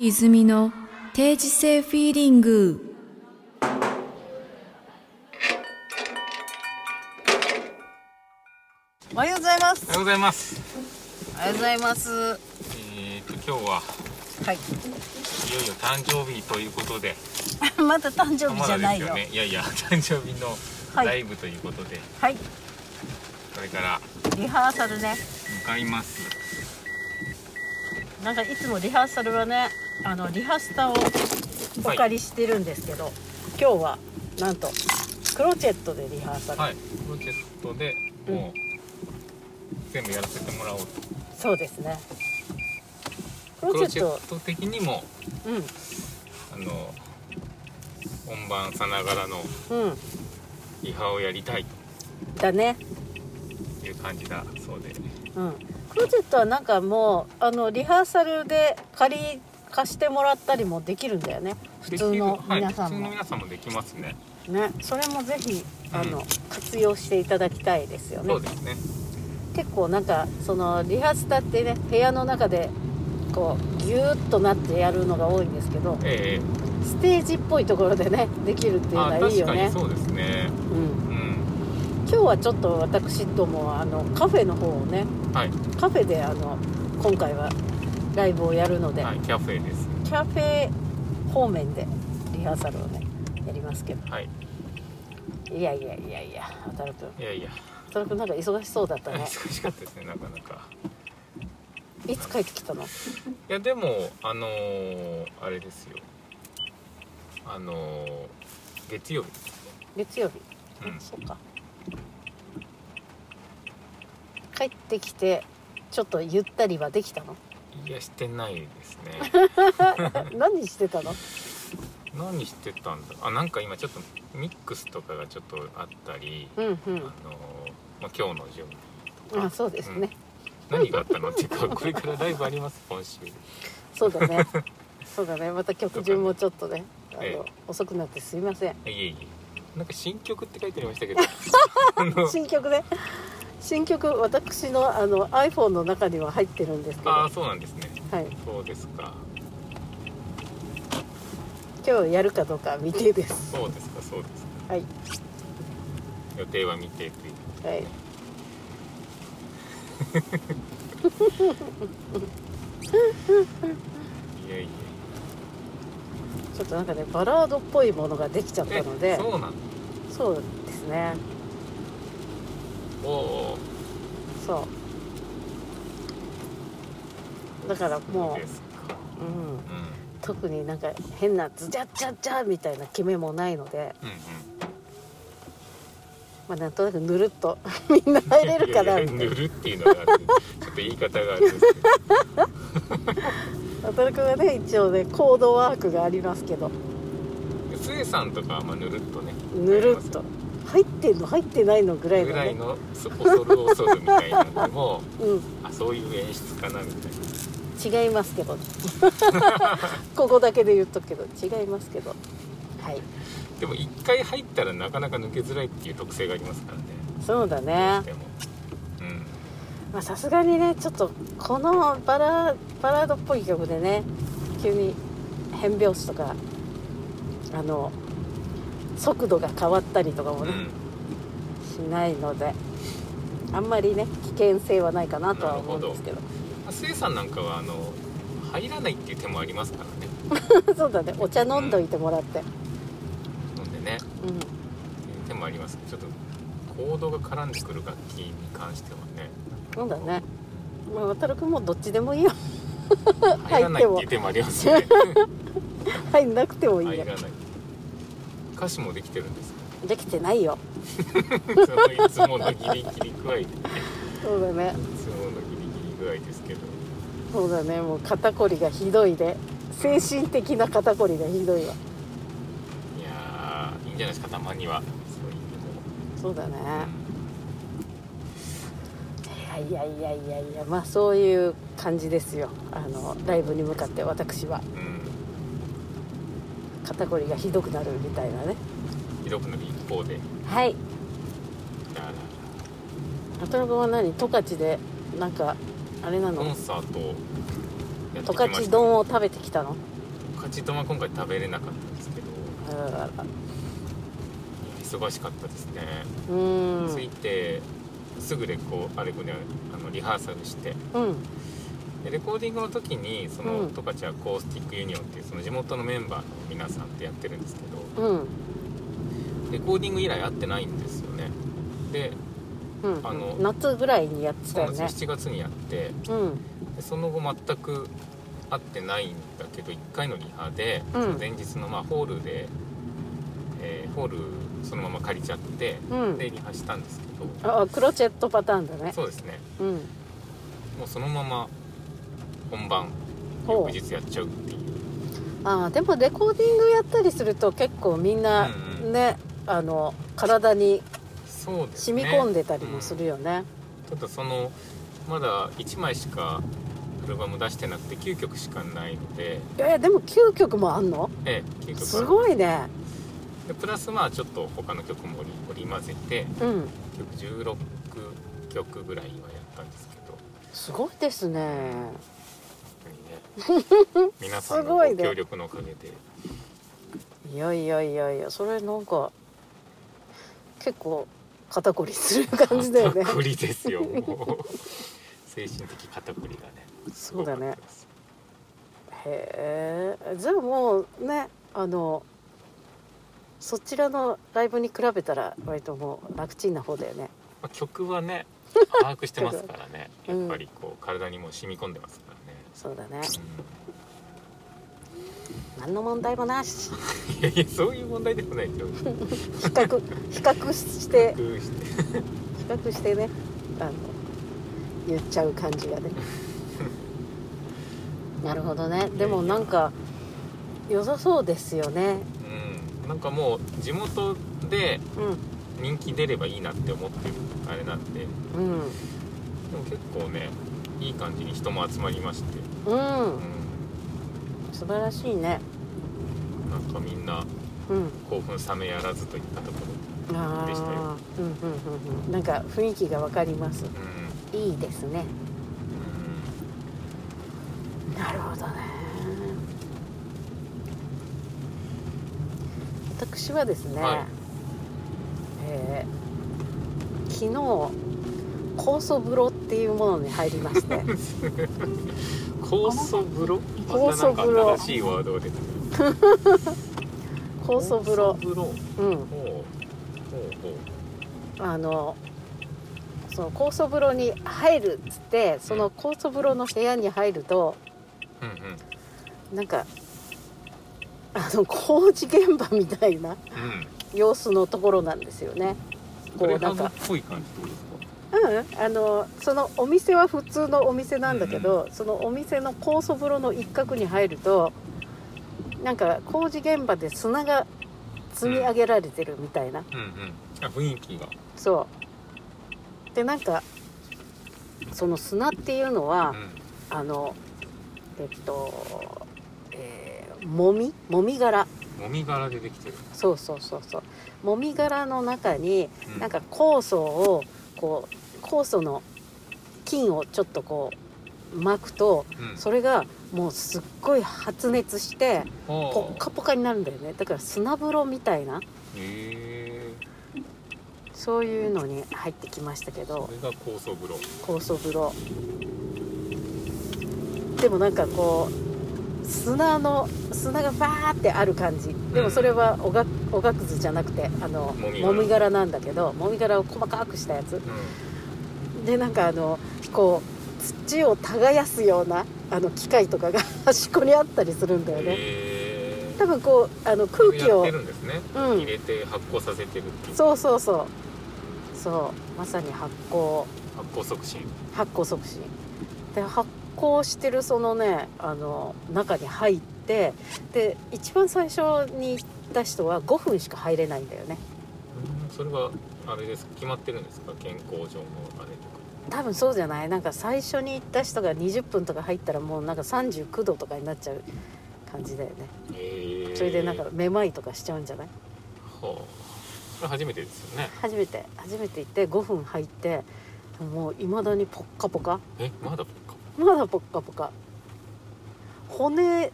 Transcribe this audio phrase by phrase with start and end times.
[0.00, 0.72] 泉の
[1.12, 2.94] 定時性フィーリング。
[9.12, 9.84] おはようございます。
[9.86, 10.60] おはようございます。
[11.34, 12.10] おはようございます。
[12.10, 12.38] は
[12.76, 13.66] えーと今日
[14.46, 14.54] はい。
[14.54, 17.16] よいよ誕生日ということで、
[17.76, 19.28] い まだ誕生日じゃないよね。
[19.32, 20.56] いやいや誕生日の
[20.94, 21.06] はい。
[21.08, 22.36] ライブということで、はい。
[22.36, 24.00] これから
[24.36, 25.16] リハーサルね。
[25.62, 26.20] 向かいます。
[28.22, 29.68] なんかいつもリハーサルはね
[30.04, 30.94] あのリハスタを
[31.84, 33.10] お借りしてるんですけど、
[33.60, 33.98] 今日は
[34.38, 34.68] なんと
[35.34, 36.74] クロチェットでリハーサル、はい。
[36.74, 37.94] プロジェクトで
[38.26, 40.86] もう、全部やらせてもらおうと。
[41.36, 41.98] そうですね
[43.60, 45.04] クプロロチェット的にも
[45.46, 46.94] うんあの
[48.26, 49.36] 本番さながらの
[49.70, 49.98] うん
[50.82, 51.64] リハをやりたい
[52.36, 52.76] だね
[53.80, 54.92] という感じだそうで。
[55.36, 55.52] うん
[55.90, 64.16] クロチェットはなんかもうあのリハーサルで借り貸してもらったりもできるんだよね普通の皆さんも、はい、普通の皆さんもできますね。
[64.48, 66.24] ねそれもぜひあの、うん
[66.68, 68.76] 活用していただきたいですよねそうですね。
[69.54, 72.68] 結構なんかそのリハースタってね部屋の中で
[73.34, 76.40] こうギューッとなってやるのが多いんですけどえ
[76.84, 80.48] ステージっぽいところでねできるっていうのはいいよね確かにそうですね。
[80.72, 81.36] うん、うん。
[82.08, 85.50] 今日はちょっと私どもはあのカフェの方をねはい。
[85.80, 86.58] カフェであの
[87.02, 87.48] 今回は
[88.18, 89.88] ライブをやるので、はい、キャフェです。
[90.04, 90.68] キャフェ
[91.32, 91.86] 方面で
[92.36, 93.06] リハーサルをね
[93.46, 94.28] やりますけどはい。
[95.52, 97.48] いやいやいやいや渡くんいやいや、
[97.92, 100.66] 渡くんなんか忙しそうだったね忙しかったですね、なかなか。
[102.08, 102.82] いつ帰ってきたの？
[102.82, 102.86] い
[103.46, 105.98] や、でも、あのーあれですよ。
[107.46, 108.26] あのー
[108.90, 109.28] 月曜日。
[109.96, 110.40] 月曜日？
[110.88, 111.00] うん。
[111.00, 111.36] そうか
[114.56, 115.44] 帰ってきて
[115.92, 117.36] ちょっとゆったりはできたの？
[117.86, 119.42] いや、してないですね。
[120.36, 121.14] 何してたの？
[122.14, 123.14] 何してたんだ？
[123.22, 124.00] あ、なんか今ちょっと
[124.34, 127.04] ミックスとかがちょっとあったり、うんうあんのー
[128.00, 128.76] まあ、今日の準備
[129.30, 129.44] とか。
[129.46, 130.10] あそうですね、
[130.70, 133.18] 何があったのっていうか、 これからライブあります、今週。
[133.94, 134.46] そうだね。
[135.04, 135.50] そうだね。
[135.50, 137.52] また曲順もちょっとねあの、ええ。
[137.66, 138.72] 遅くなってすいません。
[138.72, 139.26] いえいえ。
[139.76, 141.20] なんか新曲って書いてありましたけど。
[141.96, 142.84] あの新曲ね
[143.68, 147.82] 新曲私のあの iPhone の中には入ってるんですけどああ、はそうなんですね。
[147.84, 147.88] い
[148.42, 149.12] そうですか。
[151.86, 154.72] 今日やるかどうかは未定ですそうですか、そうですか。
[154.72, 154.84] はい
[156.38, 157.12] 予定は未定という。
[157.66, 157.82] はいい
[164.50, 164.68] やいや。
[166.56, 169.52] ちょっとなんかねバラードっぽいものができちゃったえのでそうなん
[170.10, 171.12] そうですね
[173.04, 173.58] おお
[174.46, 174.66] そ
[177.64, 177.68] う。
[177.68, 178.38] だからも
[179.20, 179.58] う、うん、うん。
[180.22, 184.14] 特になんか変なズジャッジャッジャーみたいな決めもないので、うんうん
[186.48, 191.80] まあ、なんとなくぬるっとみんな入れるかないやいや塗るっていうのがちょっと言い方があるんですけ
[193.86, 196.70] 渡君はね一応ねコードワークがありますけど
[197.70, 200.22] どスエさんとかはまあぬるっとねぬるっと
[200.72, 202.32] 入ってんの入ってないのぐらいのね。
[202.32, 205.40] ぐらいのそ恐る恐るみたいなのでもうん。
[205.64, 207.12] あそういう演出かなみたい
[207.92, 208.04] な。
[208.04, 208.56] 違いますけど。
[210.16, 212.14] ここだけで言っとくけど違いますけど。
[212.82, 213.00] はい。
[213.60, 216.84] でも一回入ったらなかなか抜けづらいっていう特性がありますからね。
[217.26, 218.02] そうだね。
[220.02, 224.02] さすがにねちょっとこのバラバラードっぽい曲でね
[224.62, 224.94] 急に
[225.60, 226.34] 変拍子とか
[227.54, 227.90] あの
[228.98, 231.86] 速度が変わったりとかもね、うん。
[231.86, 232.52] しないので
[233.52, 236.18] あんまりね危険性はないかなとは思うんですけど。
[236.70, 237.74] スエさんなんかはあの
[238.52, 240.74] 入らないっていう手もありますからね。
[240.76, 241.14] そうだね。
[241.18, 242.42] お茶飲んどいてもらって。
[243.56, 243.98] 飲んでね。
[244.22, 244.28] うん。
[244.30, 244.50] っていう
[245.28, 245.78] 手もあります。
[245.88, 246.06] ちょっと
[246.76, 249.30] コードが絡んでくる楽器に関してはね。
[249.74, 250.22] そうだね。
[250.94, 252.30] まあ渡君もどっちでもいいよ。
[253.44, 254.86] 入らないっていう手もありますよね。
[256.12, 257.04] 入んなくてもいいよ。
[257.04, 257.37] 入らない
[258.58, 259.58] 歌詞もできてるんですか？
[259.86, 260.58] できてないよ。
[260.98, 261.04] い
[262.10, 263.46] つものギリギリ具合でい
[264.22, 264.74] そうだね。
[264.98, 266.60] つものギリギリ具合ですけど。
[267.32, 267.80] そうだね。
[267.80, 269.36] もう肩こりがひどいで
[269.72, 271.62] 精神的な肩こりがひどいわ。
[271.62, 274.82] いやーいいんじゃないですかたまには。
[276.20, 276.56] そうだね。
[276.56, 276.62] の
[279.60, 282.48] も、いやいやいやいやいやまあそういう感じですよ。
[282.72, 284.60] あのライブに向かって私は。
[284.74, 284.97] うん、うん、
[286.88, 288.56] 肩こりがひどくなるみたいなね。
[289.22, 290.18] ひどくなる一方で。
[290.46, 290.74] はい。
[293.40, 294.14] 渡辺君は何？
[294.14, 294.78] 十勝で
[295.18, 295.54] なんか
[296.02, 298.46] あれなコンサートやって十きました。
[298.46, 299.76] 勝丼を食べてきたの？
[300.36, 302.28] 十勝丼は今回食べれなかったんですけど。
[302.70, 303.10] あら
[304.82, 305.82] 忙しかったですね、
[306.30, 306.96] うーん。
[306.96, 307.60] 着いて
[308.18, 309.34] すぐレコあれこれ
[309.74, 310.74] あのリハーサルして。
[310.94, 311.12] うん。
[311.12, 311.28] で
[312.04, 313.74] レコーディングの時にそのうん。
[313.74, 317.60] 十勝アコースティックユニオンっていうその地元のメンバーの皆さんでやってるんですけ
[318.00, 318.28] どうん。
[319.50, 321.30] レコーディング以来会ってないんですよね。
[321.92, 322.12] で
[322.82, 323.00] うん。
[323.02, 324.78] あの夏ぐらいにやってたよね。
[324.78, 325.04] です。
[325.04, 326.74] よ7月にやってうん。
[326.76, 327.88] でその後全く
[328.50, 331.02] 会ってないんだけど1回のリハで、うん。
[331.02, 332.48] その前日のまあホールで、
[333.60, 334.18] えーホール
[334.64, 336.18] そのまま借りちゃって、うん。
[336.18, 337.06] でリハしたんですけ
[337.44, 337.60] ど。
[337.62, 338.92] あクロチェットパターンだね。
[338.94, 339.38] そうですね。
[339.60, 339.66] うん。
[340.78, 341.48] もうそのまま
[342.50, 342.88] 本番
[343.48, 344.58] 翌日やっちゃうっていう。
[345.44, 348.92] あーでもレコーディングやったりすると結構みんなうんうん。
[348.92, 349.16] ね、
[349.46, 350.82] あの体に
[351.26, 353.44] 染み込んでたりもするよね。
[353.88, 354.50] ただその
[355.08, 356.42] まだ1枚しか
[357.04, 359.40] アルバム出してなくて9曲しかないので。
[359.58, 361.08] えーでも9曲もあんの？
[361.24, 362.66] ええ9曲すごいね。
[363.46, 366.68] でプラスまあちょっと他の曲も織り交ぜてうん。
[367.14, 367.56] 結局16
[368.50, 370.18] 曲ぐらいはやったんですけど。
[370.52, 371.90] すごいですね
[374.20, 375.92] 皆さんのすご協力のおかげで。
[377.32, 379.12] いやいやいやいやそれなんか
[380.60, 381.06] 結構
[381.50, 383.02] 肩こりする感じだよね。
[383.02, 384.48] 肩こりですよもう。
[385.28, 386.66] 精神的肩こりがね。
[386.92, 387.56] そうだね。
[389.04, 390.16] へえ。
[390.16, 392.02] じゃあもうねあの
[393.40, 397.10] そちらのライブに比べたら割ともう楽ちんな方だよね。
[397.40, 398.26] まあ、曲はね
[398.80, 399.90] 把握してますからね。
[400.08, 403.00] うんやっぱりこう体にもう染み込んでますからね、そうだね。
[405.56, 406.70] う何の問題もなし。
[406.72, 408.66] ん、いやいやそういう問題でもないけど。
[408.66, 408.84] 比比
[409.46, 411.14] 較比較して。
[411.14, 412.00] 較して。
[412.00, 413.08] 比較してね。
[413.60, 413.72] あの
[414.88, 415.90] 言っちゃう感じがね。
[418.24, 418.88] なるほどね。
[418.90, 419.70] でもなんか
[420.68, 422.00] 良さそうですよね。
[422.82, 422.88] うん。
[422.88, 424.16] なんかもう地元
[424.50, 427.14] でう人気出ればいいなって思ってる
[427.48, 428.00] あれなんで。
[428.00, 428.48] でん。
[428.58, 428.64] も
[429.64, 430.30] 結構ね
[430.80, 432.74] いい感じに人も集まりまして、うん。
[432.74, 433.20] うんうん、
[434.52, 435.40] 素晴らしいね。
[436.50, 437.24] なんかみんな
[437.70, 437.90] うん。
[438.08, 439.58] 興奮冷めやらずといったとこ
[440.14, 440.78] あでしたよ。
[440.80, 441.32] あうんうんう
[442.02, 442.12] んうん。
[442.12, 443.64] なんか雰囲気がわかります。
[443.64, 443.70] ろ
[444.34, 445.04] うん、いいですね。
[447.98, 448.52] なるほどね。
[453.00, 453.98] 私はですね、はい。
[455.48, 455.98] えー
[457.10, 457.32] 昨日
[458.58, 460.74] 酵素風呂っていうものに入りまして。
[460.74, 460.90] うん、
[462.42, 463.40] 酵素風呂。
[463.68, 465.40] 酵素風呂しいワードが出てく
[465.84, 465.94] る
[467.46, 468.18] 酵素風呂。
[468.78, 469.06] うん。
[471.38, 471.96] あの
[473.14, 477.54] その酵素風呂に入るっつってその酵素風呂の部屋に入ると
[478.20, 478.34] ううんう
[479.34, 479.36] ん。
[479.36, 479.64] なんか
[481.14, 483.18] あの工事現場みたいなうん。
[483.98, 485.56] 様子のところなんですよね。
[486.18, 486.70] こうなんか。
[486.86, 487.48] ぽい感じってこと？
[487.48, 487.67] ですか
[488.10, 494.52] うん、あのそのお店は普通のお店なんだけど、そのお店の酵素風呂の一角に入ると
[495.62, 497.46] なんか工事現場で砂が
[498.14, 500.12] 積み上げられてるみたいな、うんうん。
[500.40, 501.06] あ雰囲気が。
[501.36, 501.66] そ
[502.90, 502.94] う。
[502.94, 503.42] でなんか
[504.72, 506.14] その砂っていうのは、
[506.70, 506.76] うん。
[506.78, 507.14] あの
[508.00, 509.06] えっと、
[509.52, 510.72] えー、もみ？
[510.88, 511.46] もみ殻。
[511.80, 512.74] もみ殻でできてる。
[512.92, 513.82] そうそうそうそう。
[514.26, 516.00] もみ殻の中にうん。
[516.00, 517.22] なんか酵素を
[517.58, 518.82] こう酵素の
[519.64, 520.70] 菌をちょっとこ
[521.34, 522.38] う巻くとうん。
[522.38, 526.94] それがもうすっごい発熱してポッカポカになるんだよね。
[526.96, 528.40] だから砂風呂みたいな。
[530.92, 533.94] そういうのに入ってきましたけそどれが酵素風呂。
[534.22, 534.92] 酵素風呂。
[537.40, 538.47] でもなんかこう
[539.08, 541.74] 砂の砂がバーってある感じ。
[541.94, 545.30] でもそれはおがおがくずじゃなくてあのもみ殻。
[545.30, 547.36] なんだけどもみ殻を細かくしたやつ。
[547.36, 549.38] うでなんかあの
[549.72, 550.18] こう
[550.66, 554.94] 土を耕すようなあの機械とかが 端っこにあったりするんだよんね。
[554.96, 559.96] へ多分こうあの空気を入れて発酵させてるっていう。
[559.96, 560.66] そうそうそう。
[561.56, 562.18] そう。
[562.18, 563.24] まさに発酵。
[563.56, 564.20] 発酵促進。
[564.54, 565.20] 発酵促進。
[565.94, 569.92] で発酵してるそのねあの中に入って
[570.32, 571.40] で一番最初
[571.78, 574.16] に行った人は5分しか入れないんだよね。
[575.08, 575.50] うんそれは
[575.86, 577.12] あれです決まってるんですか？
[577.18, 578.58] 健康上のあれとか。
[578.90, 579.68] 多分そうじゃない？
[579.68, 584.02] なんか最初に行った人が20分とか入ったらもうなんか39度とかになっちゃう
[584.70, 585.14] 感じだよね。
[585.54, 586.16] へえ。
[586.16, 587.88] それでなんかめまいとかしちゃうんじゃない？
[588.62, 588.76] は
[589.62, 589.68] あ。
[589.68, 590.48] 初めてですよね。
[590.60, 591.04] 初めて。
[591.16, 592.82] 初めて行って5分入って
[593.52, 595.00] もういまだにポッカポカ。
[595.18, 595.70] えまだか
[596.18, 597.10] まだポッカポカ。
[598.48, 599.12] 骨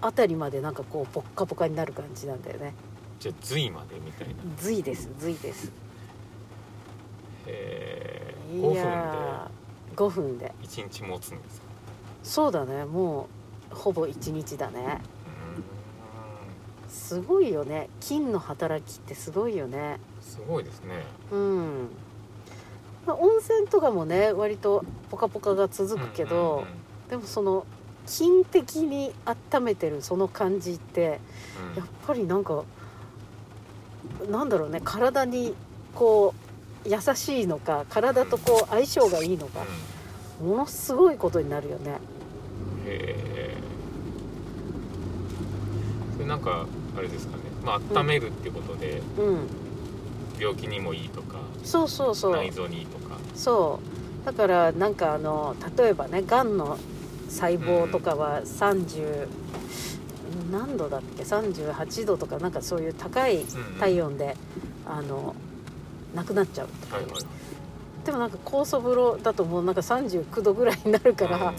[0.00, 2.74] あたりまでなんかこうポッカポカになる感じなんだよね。
[3.20, 4.34] じゃあ髄までみたいな。
[4.58, 5.70] 髄です髄です。
[7.46, 8.78] えー、い5分で？
[8.78, 10.52] やー5分で。
[10.62, 11.66] 1日持つんですか？
[12.24, 12.84] そうだね。
[12.84, 13.28] も
[13.70, 15.00] うほぼ1日だね。
[16.88, 17.88] うすごいよね。
[18.00, 20.00] 菌の働きってすごいよね。
[20.20, 21.04] すごいですね。
[21.30, 21.88] うん、
[23.06, 27.66] まあ、温泉とかもね割とポカポカが続くけど、うんうんでもその
[28.06, 31.20] 菌的に温めてるその感じって
[31.74, 31.76] うん。
[31.76, 32.64] やっぱりなんか
[34.30, 35.54] なんだろうね体に
[35.94, 36.34] こ
[36.86, 39.60] う優しいのか体とこう相性がいいのか
[40.40, 40.48] うん。
[40.48, 41.98] ものすごいことになるよね。
[42.86, 43.56] へえ
[46.14, 46.66] それなんか
[46.96, 47.42] あれですかね。
[47.62, 49.02] まあ温めるっていうことで。
[49.18, 49.61] うん
[50.38, 52.32] 病気にもいいとかそうそうそう。
[52.32, 53.16] 内臓にいいとか。
[53.34, 53.80] そ
[54.22, 54.26] う。
[54.26, 56.78] だからなんかあの例えばねがんの
[57.28, 59.26] 細胞とかは30、
[60.50, 63.44] 何度だっけ？38度とかなんかそういう高い
[63.80, 64.36] 体温で、
[64.86, 65.34] あの
[66.14, 67.22] なくなっちゃうとか、はいはい
[68.04, 71.54] でもなんか酵素風呂だともうなんか39度ぐらいになるから、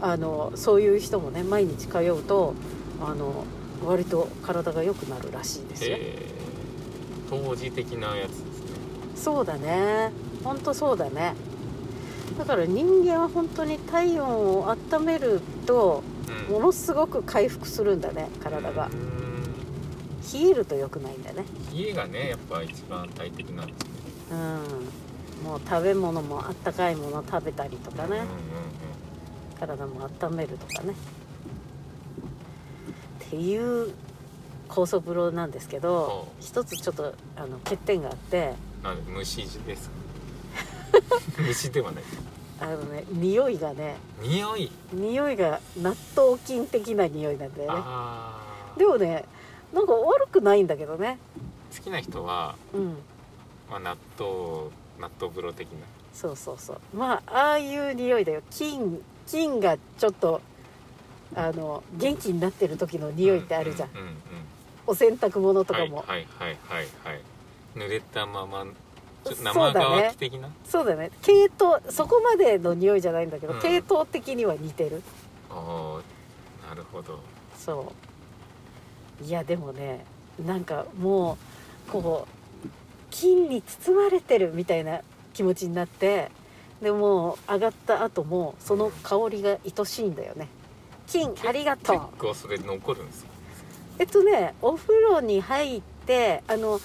[0.00, 2.54] あのそういう人もね毎日通うと
[3.00, 3.44] あの
[3.84, 6.37] 割と体が良くなるらしいですよ、えー、
[7.28, 8.44] 当時的なやつですね。
[9.14, 10.10] そうだね。
[10.44, 11.34] ほんとそうだね。
[12.38, 16.02] だから人間は本当に体温を温めると
[16.48, 16.54] うん。
[16.54, 18.86] ものすごく回復するんだね体が。
[18.86, 19.28] うん。
[20.32, 21.44] 冷えると良くないんだね。
[21.74, 23.88] 冷えがねやっぱ一番大敵なんですね。
[24.30, 25.44] うん。
[25.44, 28.08] もう食べ物もあったかいもの食べたりとかね。
[28.08, 28.26] うんうん。
[29.58, 30.94] 体も温めるとかね。
[33.26, 33.92] っていう
[34.68, 38.54] 酵素風呂なんですけどほ一つちょっとあの欠点があって。
[38.60, 39.94] うんなんで虫ですか？
[41.42, 42.04] 虫ではない。
[42.60, 44.70] あのね匂いがね匂い？
[44.92, 47.82] 匂いが納豆菌的な匂いなんだよね。
[48.76, 49.24] でもね
[49.72, 51.18] なんか悪くないんだけどね。
[51.76, 52.96] 好きな人は、うん。
[53.68, 54.70] まあ、納豆
[55.00, 55.78] 納豆風呂的な。
[56.14, 56.80] そうそうそう。
[56.96, 58.42] まあああいう匂いだよ。
[58.50, 60.40] 菌菌がちょっと
[61.34, 64.14] あの元気になってる時の匂いってあるじゃん、うんうんうん
[64.88, 66.86] お洗濯物とかも、はいはいはいはい。
[67.04, 67.22] はい
[67.76, 68.66] 濡れたまま
[69.24, 69.96] 生だね。
[70.02, 71.10] 乾き的な、そうだね。
[71.22, 73.60] 系統そこまでの匂いじゃないんだけど、うん。
[73.60, 75.02] 系統的には似てる。
[75.50, 76.00] あ
[76.64, 77.20] あなるほど。
[77.56, 77.92] そ
[79.20, 79.24] う。
[79.24, 80.04] いやでもね
[80.44, 81.36] なんかも
[81.88, 82.26] うこ
[82.64, 82.68] う
[83.10, 85.00] 菌に包まれてるみたいな
[85.34, 86.30] 気持ちになって
[86.80, 90.48] でもう上がった後もその香りが愛しいんだよね。
[91.06, 91.96] 菌ありがとう。
[91.96, 93.27] 結構それ残るんですよ
[93.98, 96.80] えっとねお風呂に入ってあの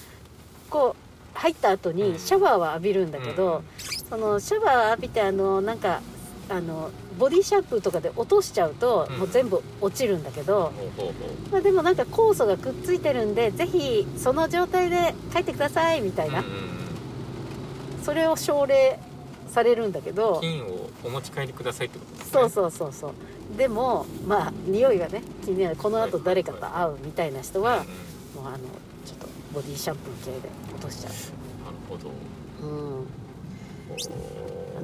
[0.70, 3.63] こう入った後にシャワーは浴びるんだけど、
[4.10, 6.01] そのシャワー浴びてあのなんか
[6.50, 9.17] あのボディシャンプーとかで落としちゃうと、うん。
[9.20, 11.13] もう全部落ちるんだけど、ほうほうほ
[11.51, 18.03] まあ、でもなんか酵素がくっついてるんでぜひその状態で帰ってくださいみたいな、ううんうん。
[18.03, 19.00] それを奨励
[19.48, 22.32] されるんだけうんど菌をお持ち帰りくださいってことですね。
[22.32, 23.12] そうそうそうそう
[23.57, 25.75] でもまあ匂いがね気になる。
[25.75, 27.88] この後誰かと会うみたいな人は、うんうん
[28.33, 28.57] もうあの
[29.05, 31.22] ちょっとボディシャンプー系で落としちゃなる
[31.88, 32.10] ほど。
[32.62, 33.07] ううん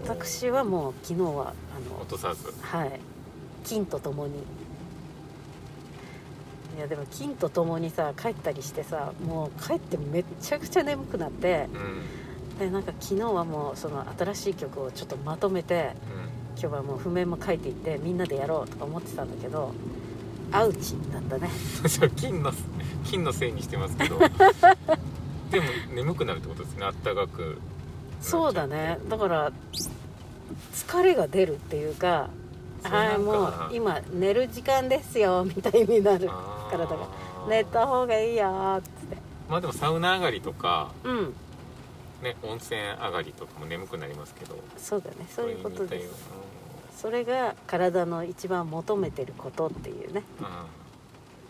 [0.03, 2.45] 私はもう昨日はあ落とさず。
[2.45, 2.99] のはい。
[3.63, 4.33] 金とともに。
[6.77, 11.77] いやでも金とともにさ帰ったりしてさもう帰ってめっちゃくちゃ眠くなってう
[12.55, 12.59] ん。
[12.59, 15.93] でなんか昨日はもうその新しい曲をちょっとまとめて
[16.62, 19.74] 今日はもう譜面も書いていってみんなでやろうとか思ってたんだけど
[20.51, 21.50] アウチだったね。
[21.84, 22.51] うんじゃあ菌の
[23.06, 24.20] 菌のせいにしてますけど。
[25.51, 26.86] でも眠くなるってことですね。
[26.86, 27.60] あったかく。
[28.22, 29.00] そうだね。
[29.08, 29.51] だから
[30.74, 32.30] 疲れが出るっていうか
[32.84, 36.30] はいもう今寝る時間ですよみたいになる
[36.70, 37.08] 体が
[37.48, 39.18] 寝た方がいいよーっつって。
[39.50, 41.34] まあでもサウナ上がりとかうん
[42.21, 44.55] ね温泉上がりとかも眠くなりますけど。
[44.77, 45.27] そうだね。
[45.29, 45.91] そういうことです。
[45.93, 46.19] れに似たよ
[46.97, 50.23] それが体の一番求めてることっていうね。
[50.39, 50.45] うん。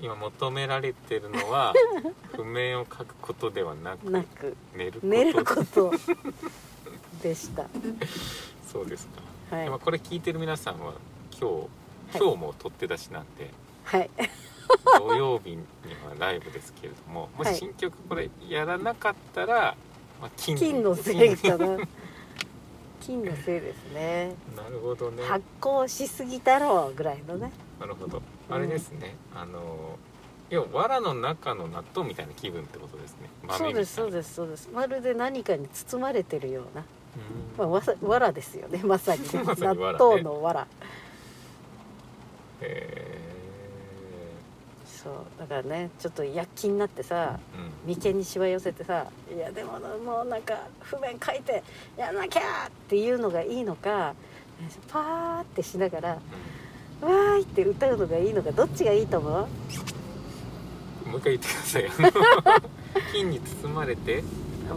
[0.01, 1.73] 今求められてるのは
[2.35, 4.55] 譜面を書くことではなくなく。
[4.75, 5.07] 寝ること。
[5.07, 5.91] 寝ること。
[7.21, 7.65] でした。
[8.71, 9.07] そうです
[9.49, 9.69] か、はい。
[9.79, 10.93] これ聞いてる皆さんは
[11.39, 11.67] 今はい。
[12.11, 13.51] 日今日も撮って出しなんで、
[13.83, 14.09] はい。
[14.99, 15.57] 土曜日に
[16.05, 17.55] はライブですけれどももはい。
[17.55, 19.75] し新曲これやらなかったら、
[20.21, 21.77] まあ、金金のせいかな。
[23.01, 24.35] 金のせいですね。
[24.55, 25.23] なるほどね。
[25.23, 27.51] 発酵しすぎだろうぐらいのね。
[27.79, 28.21] なるほど。
[28.49, 29.97] あれですね、あの
[30.49, 33.29] 要は藁の中の納豆みたいな気分ってことですね。
[33.51, 34.69] そうですそうすですそうです。
[34.73, 37.57] まるで何かに包まれてるような、うん。
[37.57, 39.21] まあ、わさ藁ですよねまさに。
[39.29, 39.29] ね。
[39.33, 40.67] 納豆の藁。
[42.61, 43.18] え
[45.03, 47.39] そうだからねちょっと躍起になってさ
[47.85, 51.63] うん眉間にしわ寄せてさ「いやでももうなんか譜面書いて
[51.97, 54.13] やんなきゃ!」っていうのがいいのか
[54.89, 56.09] パーってしながら
[57.01, 61.09] 「わーい!」って歌うのがいいのかどっちがいいと思う？
[61.09, 61.89] もう一回言ってください
[63.13, 64.23] 金に包まれて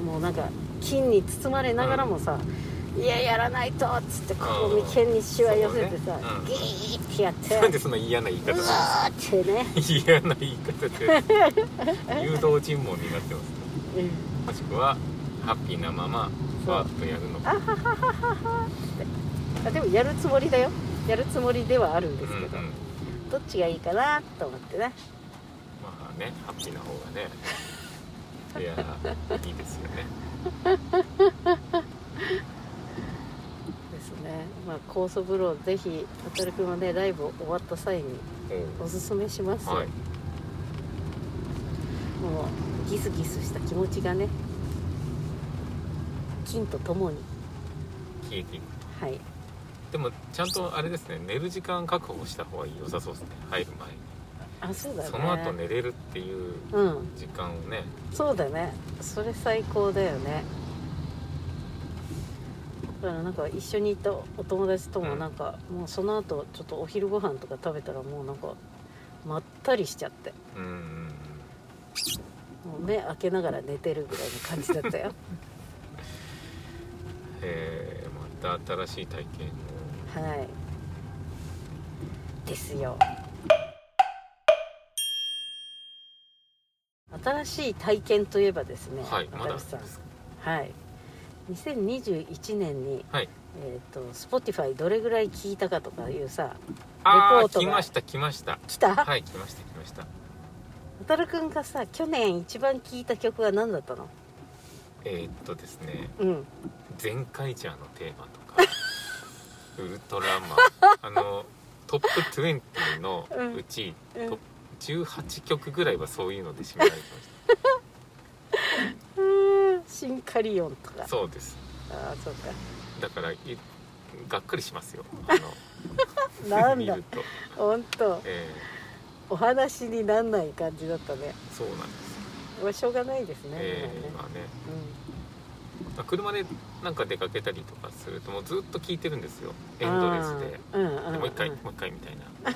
[0.04, 0.44] もうなんか
[0.80, 2.38] 金に包まれながらもさ
[2.96, 6.22] 「いややらないと」っつってこううん眉間にしわ寄せてさ、そうね。
[6.40, 6.44] うん。
[6.46, 7.60] ギーってやって。
[7.60, 9.66] なんでそんな嫌な言いう方わするんーってね、
[10.04, 13.44] 嫌な言い方で誘導尋問になってます
[13.96, 14.46] うん。
[14.46, 14.96] もしくは
[15.44, 16.30] ハッピーなまま
[16.66, 17.50] バーッとやるのか。
[17.50, 18.66] あははははは
[19.68, 20.70] っでもやるつもりだよ。
[21.08, 22.72] やるつもりではあるんですけど、うんうん。
[23.30, 24.92] どっちがいいかなと思ってね。
[25.82, 27.28] まあねハッピーな方がね。
[28.60, 28.74] いや
[29.46, 30.06] いいですよね
[34.72, 38.04] まあ酵素風呂ぜひ渡るくんはねライブ終わった際に
[38.80, 39.86] おおすすめしますよ、はい。
[39.86, 39.92] も
[42.86, 44.28] うギスギスした気持ちがね
[46.46, 47.18] 金とともに。
[48.30, 48.62] 消えていく
[49.04, 49.20] はい。
[49.90, 53.28] でもちゃんとあれですね寝る時間確保した方が良さそうですね。
[53.50, 53.72] 入る
[54.62, 55.10] あそうだね。
[55.10, 57.08] 前にその後寝れるっていううん。
[57.16, 57.84] 時間をね。
[58.12, 58.72] そうだね。
[59.02, 60.30] それ最高だよね。
[60.34, 60.61] だ
[63.02, 65.18] からなんか一緒にいたお友達ともうん。
[65.18, 68.54] なんか、もうその後ちょっとお昼ご飯とか食べたらもうなんか
[69.26, 70.32] まったりしちゃって。
[70.56, 71.08] うん
[72.64, 75.12] もう目開けながら寝てるぐらいの感じだったよ。
[77.42, 79.50] えー、また新しい体験を。
[80.28, 80.48] はい。
[82.46, 82.96] ですよ。
[87.24, 89.28] 新しい体験といえばですね、はい
[89.58, 89.80] さん。
[90.40, 90.70] はい
[91.50, 93.28] 2021年に、はい。
[93.64, 96.56] えっ、と Spotify どれぐらい聞いたかとかいうさ
[97.04, 98.58] ああレポートが来ました来ました。
[98.66, 100.06] 来た、はい来ました来ました。
[101.06, 104.08] 渡るくんがさ去年一番聴いた曲は何だったの？
[105.04, 106.08] えー、っとですね。
[106.20, 106.46] うん。
[106.96, 108.62] 全カイジャーのテーマとか。
[109.78, 110.50] ウルトラマン。
[111.02, 111.44] あの
[111.86, 112.08] トップ
[112.40, 113.26] 20の
[113.56, 114.28] うち、うん。
[114.28, 117.31] トップ18曲ぐらいはそういうので締められてましうん
[120.02, 121.02] シンカリオンとか。
[121.02, 121.56] たそうです。
[121.88, 122.48] ああそうか。
[123.00, 123.36] だからい
[124.28, 125.04] がっかりしますよ。
[125.28, 125.36] あ
[126.50, 126.96] なんだ。
[127.56, 128.20] 本当。
[128.24, 128.52] え
[129.30, 131.32] お話になんない感じだったね。
[131.52, 132.62] ーそうなんです。
[132.64, 134.10] まあしょうがないですね、えーもうね。
[134.16, 134.40] まあね、
[135.96, 136.44] まあ車で
[136.82, 139.52] なんか出かけたりとかするともうずっと聴いてるんですよ。
[139.78, 140.60] エンドレスで。
[140.72, 141.12] うんうんうん。
[141.12, 142.50] でもう一回もう一回みたいな。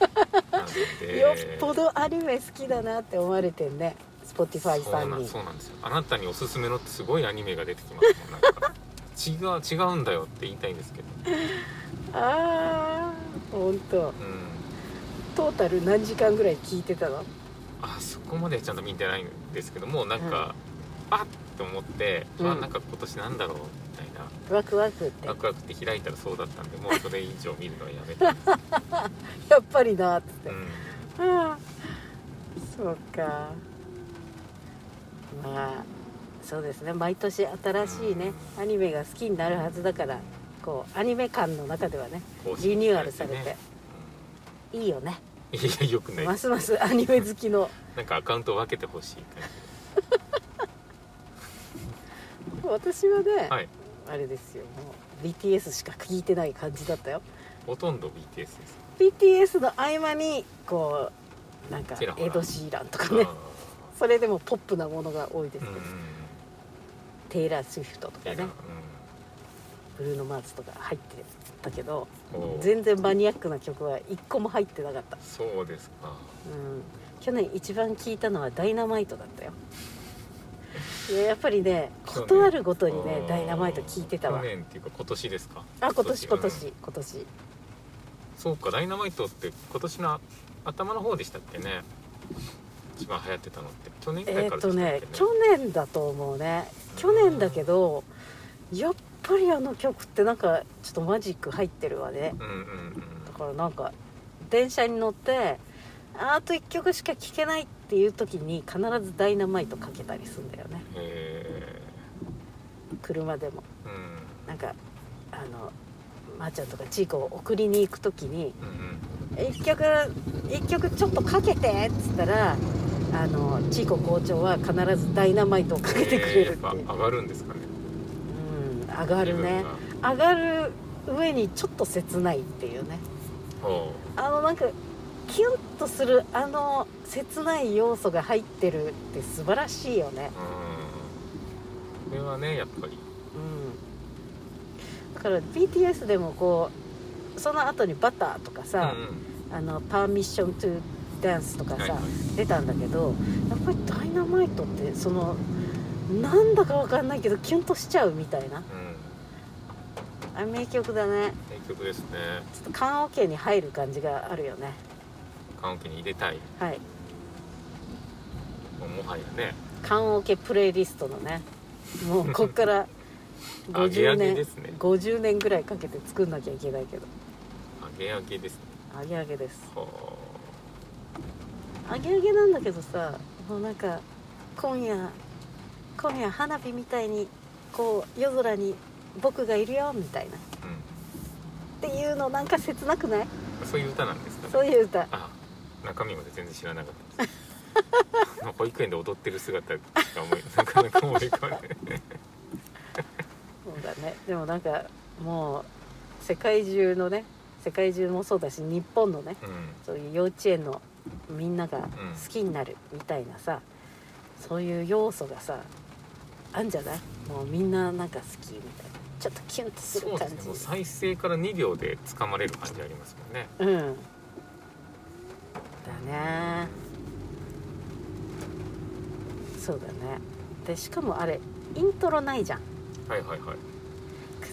[1.20, 5.28] よっぽどアニメ好きだなって思われてんね Spotify そうなんさんに。
[5.28, 5.76] そうなんですよ。
[5.82, 8.40] あなたにおすすめのってすごいアニメが出てきますもん。
[8.40, 8.72] なんか
[9.16, 11.08] 違う違うんだよって言いたいんですけど。
[12.12, 13.12] ああ
[13.52, 14.12] 本当うん。
[15.34, 17.24] トータル何時間ぐらい聞いてたの？
[17.82, 20.54] あそこまではちゃんと見てないんですけどもなんか、
[21.10, 22.50] あっって思って、うん。
[22.50, 23.62] あなんか今年なんだろうみ
[23.96, 24.06] たい
[24.50, 24.56] な。
[24.56, 25.28] ワクワクって。
[25.28, 28.48] ワクワクって開いたらそうだったんでもうそれ以上見るのはやめたんです、
[29.50, 31.58] やっぱりなっつって、うん、ああ
[32.76, 33.50] そうか
[35.42, 35.84] まあ
[36.42, 36.92] そうですね。
[36.92, 40.18] 毎年新しいねアニメが好きになるはずだから
[40.62, 42.22] こうアニメ館の中ではね
[42.62, 43.44] リニューアルされて。
[43.44, 43.56] ね。
[44.72, 45.18] いいよね。
[45.30, 46.24] うんいやよくない。
[46.24, 47.70] ますますアニメ好きの。
[47.96, 49.16] なんかアカウントを分けてほしい
[52.62, 53.68] 感 私はね、じはい。
[54.08, 54.64] あれですよ。
[54.64, 57.22] もう BTS しか聞いてない感じだったよ。
[57.66, 58.58] ほとんど BTS です。
[58.98, 61.10] BTS の合間にこ
[61.70, 63.26] うなんかエド・シーランとかね
[63.98, 65.82] それでもポップなものが多いですけど、うんうん。
[67.28, 68.36] テイラー・スウィフトとかうん。
[68.38, 68.46] ね
[69.98, 71.24] ブルーノ・マーズとか入って
[71.62, 72.06] たけど
[72.60, 76.12] 全然マニアックな曲は一個も入ってなかった、そうですか。
[76.46, 76.82] うん、
[77.18, 79.52] 去年一番聴いたのは「ダイナマイト」だったよ。
[81.10, 82.20] いややっぱりね去年。
[82.20, 84.40] ことあるごとにねダイナマイト聴いてたわ。
[84.42, 85.64] 去年っていうか今年ですか？
[85.80, 87.26] あ今年今うん年今年。
[88.36, 90.20] そうかダイナマイトって今年の
[90.66, 91.82] 頭の方でしたっけね？
[92.96, 95.26] 一番流行ってたのって去年ぐらいえっ、からでしたっけ、とねね去
[95.58, 96.68] 年だと思うね。
[96.96, 98.04] 去年だけど
[98.72, 102.34] やっぱりあの曲ってなんかちょっとマジック入ってるわね。
[102.38, 103.24] うんうんうん。
[103.26, 103.92] だからなんか
[104.50, 105.58] 電車に乗って
[106.18, 110.82] ああと1曲しか聴けないっていう時に必ず「ダイナマイト」かけたりするんだよね。
[110.94, 111.82] へ
[113.02, 113.62] 車でも。
[113.84, 114.48] えうん。
[114.48, 114.74] なんか
[115.32, 115.72] あの
[116.38, 118.52] まー、ちゃんとかちいこを送りに行く時に
[119.36, 119.48] うんうん。
[119.48, 119.82] 1曲
[120.50, 122.56] 一曲ちょっとかけてっつったら
[123.12, 127.60] あのちいこ校長は必ず「ダイナマイト」をかけてくれるってえーやっぱ上がるんですかね。
[128.88, 129.64] うん上がるね。
[130.02, 130.72] 上がる
[131.06, 132.98] 上にちょっと切ないっていうね。
[134.16, 134.66] あのなんか
[135.28, 140.30] キュンとするあの切ない要素が入ってるって素晴らしいよね。
[142.08, 142.18] うん。
[142.20, 142.98] これはねやっぱり
[145.28, 146.70] から BTS でもこ
[147.36, 148.94] うその後に「バター」とかさ
[149.52, 150.80] 「あのパーミッション・トゥ・
[151.20, 152.00] ダンス」とかさ、はいはい。
[152.36, 153.14] 出たんだけど
[153.50, 155.36] やっぱり「ダイナマイト」ってその
[156.22, 158.58] なんだかわかんないけどキュンとしちゃうみたいな。
[158.58, 158.62] うん、
[160.36, 161.32] あれ名曲だね。
[161.50, 162.18] 名曲ですね。
[162.54, 164.72] ちょっと棺桶に入る感じがあるよね。
[165.60, 166.38] 棺桶に入れたい。
[166.60, 166.78] はい。
[168.78, 169.54] もはやね。
[169.82, 171.42] 棺桶プレイリストのね。
[172.08, 172.86] もうこっから
[173.74, 174.72] 揚げ揚50年げですね。
[174.78, 177.02] 50年ぐらいかけて作んなきゃいけないけど。
[177.82, 178.58] 揚げ揚げですね。
[179.02, 179.60] 揚げ揚げです。
[179.74, 179.86] は
[181.92, 184.00] 揚げ揚げなんだけどさもうなんか
[184.56, 185.08] 今夜
[185.96, 187.28] 今夜花火みたいに
[187.72, 188.74] こう夜空に
[189.22, 190.36] 僕がいるよみたいな。
[190.36, 190.38] っ
[191.78, 193.26] あていうのなんか切なくない？
[193.60, 194.46] うんそういう歌なんですか？
[194.46, 195.06] ねそういう歌。
[195.12, 195.28] あ
[195.84, 197.22] 中身まで全然知らなかった。
[197.26, 197.36] です
[198.58, 199.80] 保育園で踊ってる姿が
[200.22, 201.60] 思いなかなか思い浮かばない。
[201.60, 202.15] そうだ
[204.06, 204.14] ね。
[204.26, 204.84] でもなんか
[205.22, 207.24] もう世界中のね
[207.64, 209.48] 世界中もそうだし日本のねうん。
[209.84, 210.80] そういう幼稚園の
[211.30, 211.86] みんなが好
[212.28, 213.60] きになるみたいなさ、
[214.40, 215.58] そういう要素がさ
[216.52, 216.98] あんじゃない？
[217.28, 218.96] もうみんななんか好きみたいな。
[219.18, 220.34] ちょっとキュンとする感じ。
[220.36, 220.42] ね。
[220.44, 223.48] もう再生から2秒で掴まれる感じありますもんね。
[223.58, 223.96] うん。
[226.06, 226.68] だね。
[229.58, 230.20] そうだね。
[230.66, 231.40] でしかもあれ
[231.74, 232.60] イントロないじゃん。
[233.08, 233.58] はいはいはい「く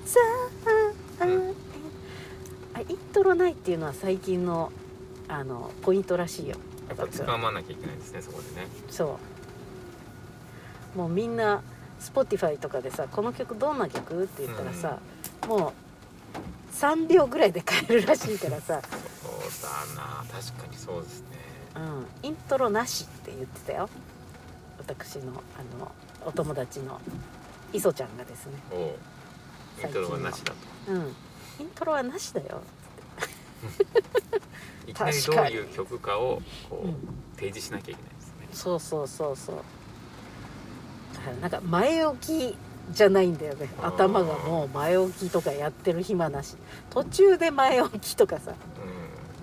[0.06, 0.20] さ
[1.22, 1.56] あうん
[2.74, 4.72] あイントロないっていうのは最近の
[5.28, 6.58] あのポイントらしいよ。
[6.89, 8.68] やっぱ掴まなきゃいけないですねそこでね。
[8.89, 9.18] そ
[10.96, 10.98] う。
[10.98, 11.62] もうみんな
[12.00, 15.00] Spotify とかでさ「この曲どんな曲?」って言ったらさ、
[15.48, 18.82] もう3秒ぐらいで変えるらしいからさ、
[19.22, 20.26] そうだな。
[20.30, 21.28] 確かにそうですね。
[21.76, 23.89] うん、イントロなしって言ってたよ。
[24.78, 25.92] 私のあの
[26.26, 27.00] お友達の
[27.72, 28.54] 磯ちゃんがですね
[29.82, 30.92] イントロはなしだと。
[30.92, 31.16] うん。
[31.60, 32.62] イントロはなしだよ。
[34.88, 36.96] いきなりどういう曲かをこう、うん
[37.36, 38.34] 提示しなきゃいけないですね。
[38.54, 39.56] そうそうそうそう。
[41.16, 42.18] だからなんか前置
[42.52, 42.56] き
[42.92, 43.68] じゃないんだよね。
[43.82, 46.56] 頭がもう前置きとかやってる暇なし。
[46.90, 48.52] 途中で前置きとかさ。
[48.52, 48.56] う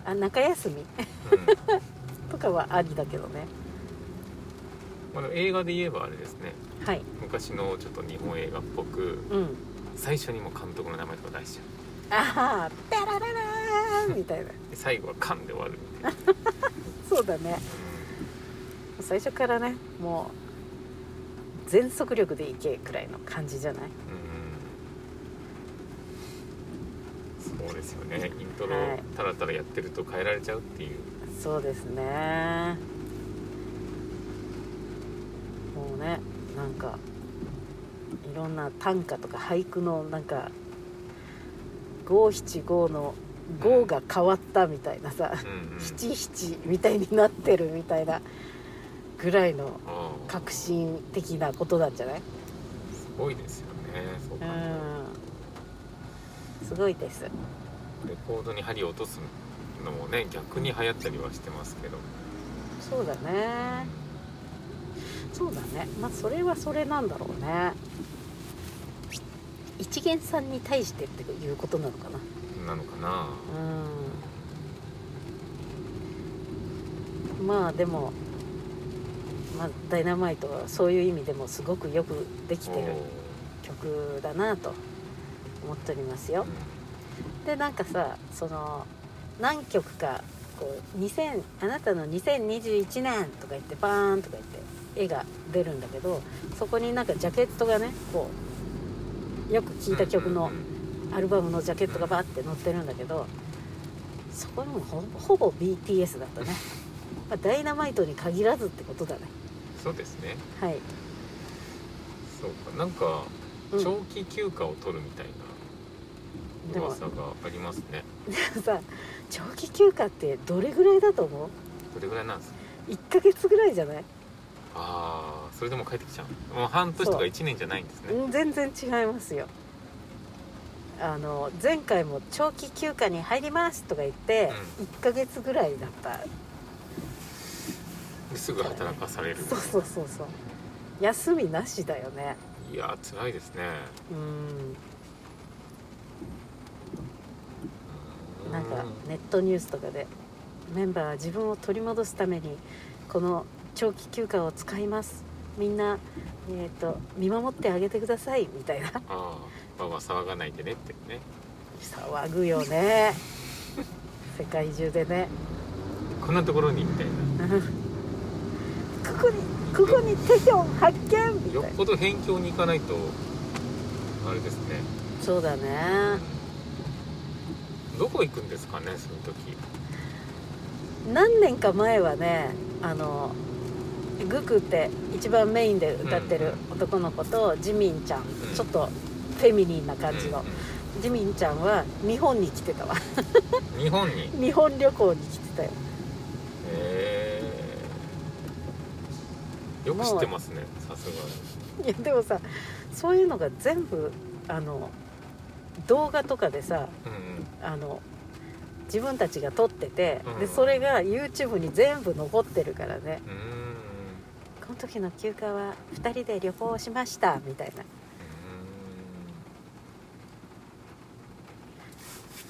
[0.09, 0.87] あ中休み。
[2.31, 3.47] とかはありだけどね。
[5.14, 6.53] まあ、映画で言えばあれですね。
[6.87, 7.03] はい。
[7.21, 9.57] 昔のちょっと日本映画っぽくうん
[10.01, 14.45] 最初にもう監督の名前とか出しちゃうああペラララーンみたいな。
[14.47, 16.19] で最後は「カン」で終わるみたいな、
[17.09, 17.59] そうだね。
[19.01, 20.31] 最初からねも
[21.67, 23.83] う全速力でいけくらいの感じじゃない？
[23.85, 23.87] う
[27.65, 27.69] ん。
[27.69, 28.33] そうですよね。
[28.41, 29.03] イントロはい。
[29.17, 30.91] ただただやってると変えられちゃうっていう。
[31.41, 32.77] そうですね。
[35.77, 36.19] もうね
[36.57, 36.99] なんか
[38.33, 40.51] いろんな短歌とか俳句のなんか
[42.07, 43.14] 五七五の
[43.62, 45.81] 五が変わったみたいなさうんうん。
[45.81, 48.20] 七七みたいになってるみたいな
[49.18, 49.81] ぐらいの
[50.29, 52.20] 革新的なことなんじゃない？
[52.94, 53.73] すごいですよね
[54.29, 54.46] そうう考
[56.68, 57.20] すごいです。
[57.23, 57.27] と
[58.09, 59.18] レコードに針を落とす
[59.85, 61.99] のもね逆に流行ったりはしてますけど。
[62.88, 63.87] そうだね
[65.33, 65.88] そうだね。
[66.01, 67.73] まあそれはそれなんだろうね。
[69.79, 72.66] 一元さんに対してっていうことなのかな。
[72.66, 73.29] なのかな。
[77.38, 77.47] うん。
[77.47, 78.12] まあでも、
[79.57, 82.93] まあ、ダイナマイトはそういう意味でもすごくよくできてる
[83.62, 84.75] 曲だなと
[85.64, 86.47] 思っておりますよ。
[87.47, 88.87] でなんかさその
[89.40, 90.23] 何曲か
[90.59, 94.59] こう2000あなたの2021年とか言ってバーンとか言って
[94.96, 96.20] 絵が出るんだけど
[96.59, 98.29] そこになんかジャケットがねこ
[99.50, 103.26] うよく聴いた曲のうんうんうんアルバムのジャケットがバーって載ってるんだけど
[104.33, 106.46] そこにもほほぼ BTS だったね、
[107.29, 109.22] まあ、ダイナマイトに限らずってことだね。
[109.83, 110.37] そうですね。
[110.61, 110.76] はい、
[112.40, 112.79] そうか。
[112.79, 113.24] なんか
[113.72, 115.26] うん、長期休暇を取るみたい
[116.72, 118.05] でもな噂がありますね。
[118.64, 118.81] さ
[119.31, 121.48] 長期休暇ってどれぐらいだと思う？
[121.94, 122.57] どれぐらいなんですか
[122.88, 124.05] ？1ヶ月ぐらいじゃない？
[124.81, 126.55] ああそれでも帰ってきちゃう。
[126.55, 127.29] もう半年とかそう。
[127.29, 128.14] 1年じゃないんですね。
[128.14, 129.47] うん全然違いますよ。
[131.01, 134.53] あの前回も長期休暇に入りますとか言って、
[135.01, 136.19] 1ヶ月ぐらいだった。
[138.33, 139.37] ですぐ働かされる。
[139.37, 140.27] そうそうそうそう。
[141.01, 142.37] 休みなしだよね。
[142.73, 143.62] いやー辛いですね。
[144.12, 144.77] うん。
[148.53, 150.07] なんかネットニュースとかで
[150.75, 152.57] メンバーは自分を取り戻すために
[153.09, 155.24] この長期休暇を使います。
[155.59, 155.98] みんな、
[156.50, 158.48] えー、と見守ってあげてください。
[158.54, 158.88] みたいな。
[158.88, 159.37] ああ
[159.78, 161.20] まあまあ騒がないでねってね。
[161.80, 163.14] 騒ぐよね。
[164.38, 165.28] 世界中でね。
[166.24, 167.06] こんなところにみたい
[167.48, 167.54] な。
[167.54, 167.66] う んこ
[169.22, 169.37] こに
[169.74, 171.04] ここにテヒョン発見！
[171.06, 171.52] みたいな。
[171.52, 172.94] よっぽど辺境に行かないと
[174.28, 174.76] あれですね。
[175.22, 176.18] そうだね。
[177.98, 179.56] どこ行くんですかねその時。
[181.12, 182.50] 何年か前はね
[182.83, 183.33] あの
[184.26, 188.24] グクって一番メインで歌ってる男の子とジミンちゃん、ん。
[188.54, 188.88] ちょっと
[189.38, 190.44] フェミニンな感じの。
[190.96, 192.94] うん、ジミンちゃんは日本に来てたわ。
[193.74, 194.22] うん日本に？
[194.22, 195.70] へ 日本旅行に来てたよ。
[196.72, 197.42] え
[199.87, 200.66] よく知ってますね。
[200.88, 201.12] さすが
[201.85, 201.88] に。
[201.88, 202.38] いやでもさ
[202.92, 204.12] そういうのが全部
[204.48, 204.90] あの
[205.87, 207.66] 動画とかでさうんうん。
[207.66, 208.00] あの
[208.87, 213.20] 自分たちが撮ってて、うんでそれが YouTube に全部残ってるからね。
[213.26, 213.60] うーん
[214.81, 217.83] 時の休暇は2人で旅行しましたみたいな。
[217.83, 217.87] い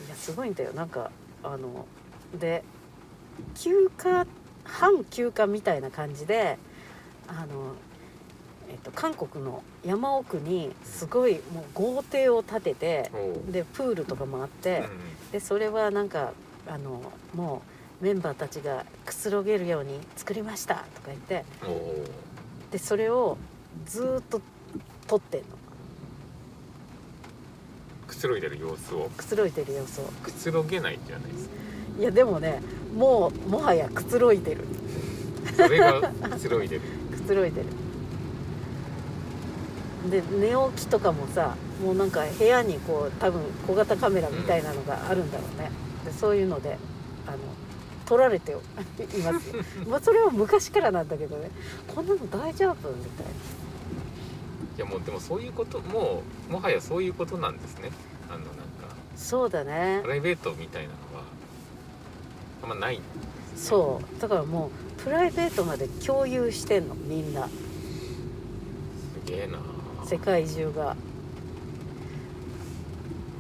[0.09, 0.73] やすごいんだよ。
[0.73, 1.11] なんか
[1.43, 1.87] あの
[2.38, 2.62] で
[3.55, 4.27] 休暇
[4.64, 6.59] 半休暇みたいな感じで
[7.27, 7.75] あの、
[8.69, 13.11] えっと、韓国の山奥にすごいもう豪邸を建てて
[13.51, 15.31] でプールとかもあってうん。
[15.33, 16.33] でそれはなんか
[16.69, 21.45] あのもうメンバーたちがくつろげるように作りましたとか言って
[22.71, 23.37] でそれを
[23.87, 24.41] ずーっと
[25.07, 25.47] 撮ってんの。
[28.07, 29.09] くつろいでる様子を。
[29.17, 30.05] くつろいでる様子を。
[30.23, 31.55] くつろげないじゃないですか？
[32.01, 32.61] いやでもね
[32.97, 34.65] もうもはやくつろいでる。
[35.57, 36.83] それがくつろいでる。
[37.13, 37.67] くつろいでる。
[40.11, 45.71] で寝起きとかもさもうなんか部屋にこう多分小型カメラみたいなのがあるんだろうね。
[46.05, 46.79] でそういうので
[47.27, 47.39] あの
[48.11, 48.55] 撮られてい
[49.23, 49.62] ますよ。
[49.87, 51.49] まあそれは昔からなんだけどね。
[51.87, 52.88] こんなの大丈夫？
[52.90, 53.31] みたいな。
[53.31, 57.92] いやもうでもそういうこともうもはやそういうことなんですね。
[58.29, 58.57] あのなんか
[59.14, 60.01] そうだね。
[60.03, 61.23] プライベートみたいなのは
[62.64, 63.01] あんまない
[63.55, 64.20] そう。
[64.20, 66.96] だからもうプライベートまで共有してんの。
[66.96, 67.46] みんな。
[67.46, 67.53] す
[69.25, 69.61] げえな。
[70.05, 70.96] 世界中が。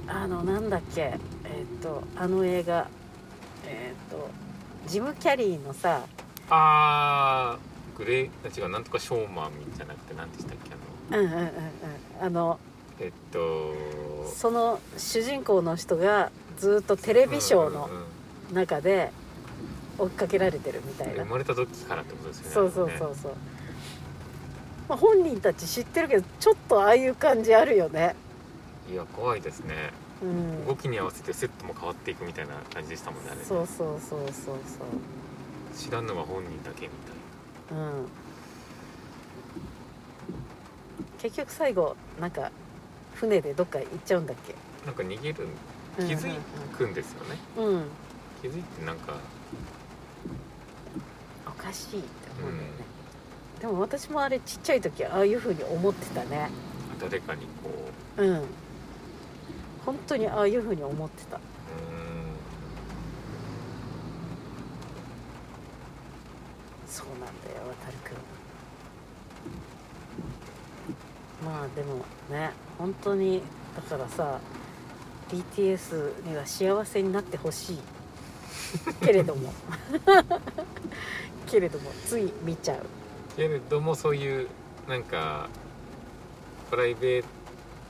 [0.06, 1.00] あのなんだっけ。
[1.00, 2.86] えっ、とあの映画。
[3.66, 4.30] えっ、と
[4.86, 6.02] ジム・キャリーのさ
[6.48, 10.70] あーグレー違うなんとかショーマンじゃなくて何でしたっけ
[11.12, 11.22] あの。
[11.22, 11.50] うんうんうんうん。
[12.20, 12.58] あの
[12.98, 13.74] えっと。
[14.34, 17.98] その主人公の人がずっとテレビショーのうんうん
[18.50, 18.54] うん。
[18.54, 19.12] 中で
[19.98, 21.24] 追っかけられてるみたいな。
[21.24, 23.32] 生まれた時からってことですよねそうそうそうそう、
[24.88, 28.16] まあ、本人たち知ってるけどちょっとああいう感じあるよね。
[28.90, 29.74] いや怖いですね。
[30.04, 30.09] うん
[30.66, 33.44] 動きに合わせてセットも変わっていくみたいな感じでしたもんねあれね。
[33.46, 34.56] そうそうそうそうそう。
[35.76, 36.92] 知らんのは本人だけみ
[37.68, 38.06] たいうん。
[41.18, 42.50] 結局最後なんか
[43.14, 44.54] 船でどっか行っちゃうんだっけ？
[44.80, 45.46] ななんか逃げる
[45.98, 46.32] うん気づ
[46.76, 47.84] くんですよね、うん、うん、
[48.40, 49.14] 気づいてなんか
[51.46, 52.74] おかしいって思うんだよね、
[53.60, 56.50] でも私もあれちっちゃい時ああいう風に思ってたね。
[56.98, 57.70] 誰かにこ
[58.16, 58.44] ううん
[59.84, 61.40] 本当にああいう風に思ってた。
[66.86, 67.30] そうなんだよ
[67.82, 68.12] 渡るく
[71.44, 73.42] んまあでもね本当に
[73.76, 74.40] だからさ
[75.30, 77.78] BTS には幸せになってほしい。
[79.00, 79.52] けれども。
[81.46, 82.86] けれどもつい見ちゃう。
[83.36, 84.48] けれどもそういう
[84.88, 85.48] なんか
[86.68, 87.24] プライベー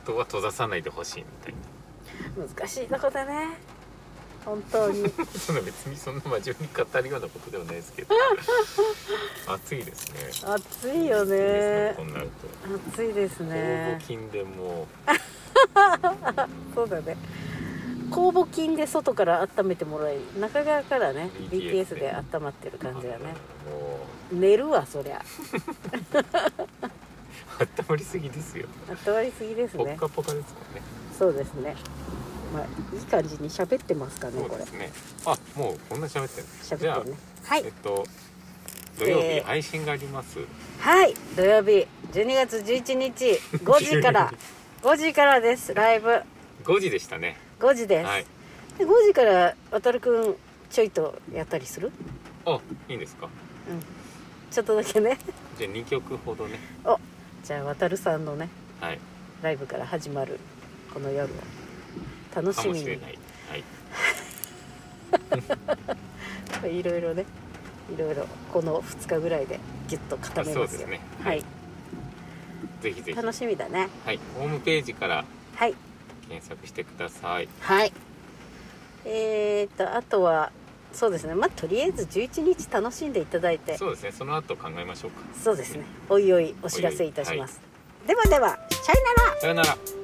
[0.04, 1.69] トは閉ざさないでほしいみたいな。
[2.40, 3.58] 難しいとこだね。
[4.44, 5.08] 本当に。
[5.38, 8.14] そんな別にそんな真面目に語るようなことではないですけど。
[9.46, 10.52] 暑いですね。
[10.54, 12.90] 暑いよ暑いですねこうなると。
[12.92, 14.88] 暑いです酵ね母菌でも。
[16.74, 17.16] そうだね。
[18.10, 22.10] 酵母菌で外から温めてもらい中側からね BTS で。
[22.32, 23.34] 温まってる感じだね。
[23.70, 25.18] も寝るわそりゃ。
[25.18, 25.22] う
[27.60, 28.66] 温まりすぎですよ。
[29.06, 29.84] 温まりすぎですね。
[29.84, 30.82] ポッカポカですもんね。
[31.18, 31.76] そうですね
[32.52, 34.90] まあいい感じに喋ってますかねこれそうですね。
[35.26, 36.46] あもうこんな喋ってる
[36.78, 37.18] じゃあ喋ってるね。
[37.44, 37.62] はい。
[37.64, 38.04] えっと
[38.98, 39.40] 土曜えー。
[39.40, 40.38] 日配信があります、
[40.78, 43.24] はい土曜日12月11日
[43.64, 44.32] 5時から
[44.82, 46.22] 5時からですライブ。
[46.64, 47.36] 5時でしたね。
[47.60, 48.26] 5時です、はい。
[48.78, 50.34] で5時から渡るくん
[50.70, 51.92] ちょいとやったりする？
[52.46, 52.58] あ
[52.88, 53.28] いいんですか？
[53.70, 53.80] うん。
[54.50, 55.18] ちょっとだけね。
[55.58, 56.58] じゃあ2曲ほどね。
[56.84, 56.98] お
[57.44, 58.48] じゃあ渡るさんのね
[58.80, 58.98] はい。
[59.42, 60.38] ライブから始まる
[60.92, 61.28] この夜を
[62.34, 62.88] 楽かしみに。
[62.88, 62.98] はい。
[66.78, 67.24] いろいろね
[67.94, 70.80] いろいろこの2日ぐらいでギュッと固めますよ。
[70.80, 71.00] すね。
[71.22, 71.40] ははい。
[71.40, 71.44] い
[72.80, 73.16] ぜひぜひ。
[73.16, 73.88] 楽しみだね。
[74.04, 74.20] はい。
[74.38, 75.24] ホームページから
[75.56, 75.74] はい。
[76.28, 77.48] 検索してください。
[77.60, 77.92] はい。
[79.04, 80.52] えー、とあとは
[80.92, 81.34] そうですね。
[81.34, 83.76] まあとりあえず11日楽しんでいただいて。
[83.76, 84.12] そうですね。
[84.12, 85.22] その後考えましょうか。
[85.42, 85.84] そうですね。
[86.08, 87.60] おいおいお知らせいたします、
[88.06, 89.40] ではではさよなら。
[89.40, 89.99] さよなら